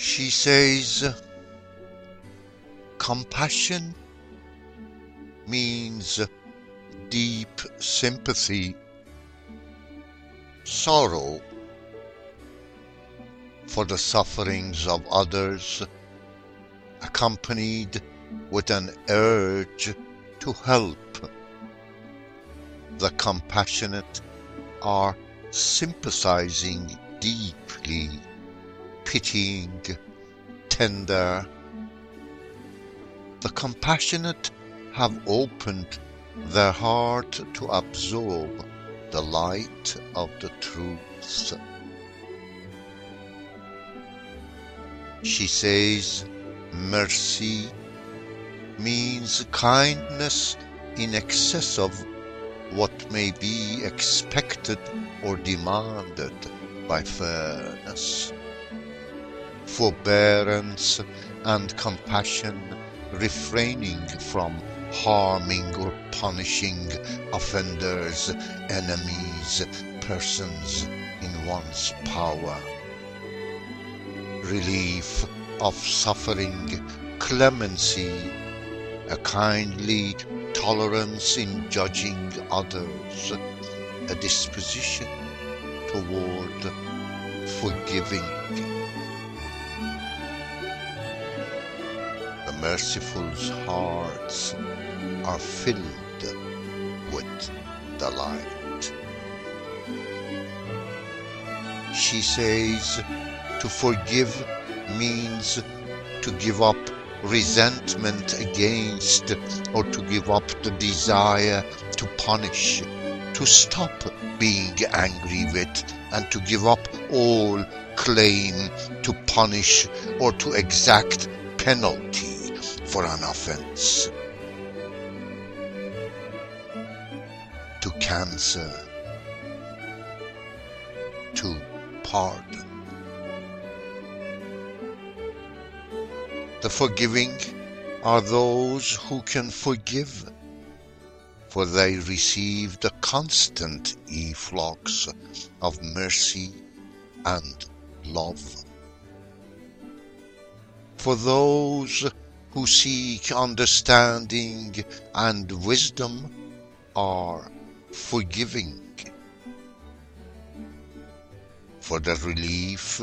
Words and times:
She 0.00 0.30
says, 0.30 1.14
compassion 2.96 3.94
means 5.46 6.18
deep 7.10 7.60
sympathy, 7.76 8.76
sorrow 10.64 11.42
for 13.66 13.84
the 13.84 13.98
sufferings 13.98 14.86
of 14.86 15.06
others, 15.10 15.82
accompanied 17.02 18.00
with 18.50 18.70
an 18.70 18.96
urge 19.10 19.94
to 20.38 20.52
help. 20.64 21.30
The 22.96 23.10
compassionate 23.18 24.22
are 24.80 25.14
sympathizing 25.50 26.98
deeply, 27.20 28.08
pitying, 29.10 29.82
tender. 30.68 31.44
The 33.40 33.48
compassionate 33.48 34.52
have 34.92 35.20
opened 35.26 35.98
their 36.54 36.70
heart 36.70 37.40
to 37.54 37.64
absorb 37.66 38.64
the 39.10 39.20
light 39.20 39.96
of 40.14 40.30
the 40.38 40.48
truth. 40.60 41.58
She 45.24 45.48
says, 45.48 46.24
mercy 46.72 47.68
means 48.78 49.44
kindness 49.50 50.56
in 50.96 51.16
excess 51.16 51.80
of 51.80 51.92
what 52.70 53.10
may 53.10 53.32
be 53.32 53.82
expected 53.82 54.78
or 55.24 55.36
demanded 55.36 56.36
by 56.86 57.02
fairness. 57.02 58.32
Forbearance 59.76 61.00
and 61.44 61.74
compassion 61.76 62.76
refraining 63.12 64.06
from 64.18 64.60
harming 64.92 65.74
or 65.76 65.92
punishing 66.10 66.90
offenders, 67.32 68.30
enemies, 68.68 69.66
persons 70.00 70.84
in 71.22 71.46
one's 71.46 71.94
power. 72.04 72.58
Relief 74.44 75.24
of 75.60 75.74
suffering, 75.74 76.84
clemency, 77.18 78.32
a 79.08 79.16
kindly 79.18 80.14
tolerance 80.52 81.36
in 81.36 81.70
judging 81.70 82.32
others, 82.50 83.32
a 84.08 84.14
disposition 84.16 85.08
toward 85.88 86.72
forgiving. 87.60 88.24
The 92.50 92.56
merciful's 92.56 93.48
hearts 93.64 94.56
are 95.24 95.38
filled 95.38 95.84
with 97.12 97.50
delight. 97.96 98.92
She 101.94 102.20
says 102.20 103.04
to 103.60 103.68
forgive 103.68 104.44
means 104.98 105.62
to 106.22 106.30
give 106.40 106.60
up 106.60 106.76
resentment 107.22 108.40
against 108.40 109.30
or 109.72 109.84
to 109.84 110.02
give 110.10 110.28
up 110.28 110.48
the 110.64 110.72
desire 110.72 111.64
to 111.98 112.06
punish, 112.18 112.82
to 113.34 113.46
stop 113.46 113.92
being 114.40 114.74
angry 114.92 115.44
with 115.52 115.84
and 116.12 116.28
to 116.32 116.40
give 116.40 116.66
up 116.66 116.80
all 117.12 117.64
claim 117.94 118.70
to 119.02 119.12
punish 119.28 119.86
or 120.18 120.32
to 120.32 120.50
exact 120.54 121.28
penalty 121.58 122.29
for 122.90 123.04
an 123.04 123.22
offense. 123.22 124.10
To 127.82 127.90
cancel, 128.00 128.68
to 131.34 131.56
pardon. 132.02 132.66
The 136.62 136.68
forgiving 136.68 137.32
are 138.02 138.20
those 138.20 138.96
who 138.96 139.22
can 139.22 139.50
forgive, 139.50 140.32
for 141.48 141.66
they 141.66 141.96
receive 141.96 142.80
the 142.80 142.90
constant 143.00 143.96
efflux 144.08 145.08
of 145.62 145.80
mercy 145.82 146.52
and 147.24 147.64
love. 148.04 148.64
For 150.96 151.14
those 151.14 152.10
who 152.52 152.66
seek 152.66 153.32
understanding 153.32 154.74
and 155.14 155.50
wisdom 155.64 156.34
are 156.96 157.50
forgiving. 157.92 158.80
For 161.80 162.00
the 162.00 162.14
relief 162.24 163.00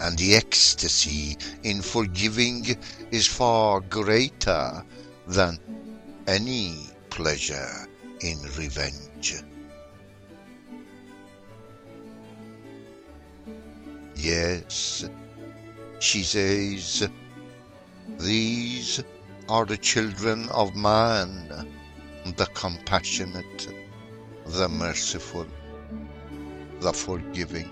and 0.00 0.18
the 0.18 0.34
ecstasy 0.34 1.36
in 1.62 1.82
forgiving 1.82 2.76
is 3.10 3.26
far 3.26 3.80
greater 3.80 4.84
than 5.26 5.58
any 6.26 6.86
pleasure 7.10 7.88
in 8.20 8.40
revenge. 8.56 9.34
Yes, 14.16 15.08
she 15.98 16.22
says, 16.22 17.08
these 18.18 19.02
are 19.48 19.64
the 19.64 19.76
children 19.76 20.48
of 20.50 20.74
man, 20.74 21.48
the 22.36 22.46
compassionate, 22.54 23.68
the 24.46 24.68
merciful, 24.68 25.46
the 26.80 26.92
forgiving. 26.92 27.70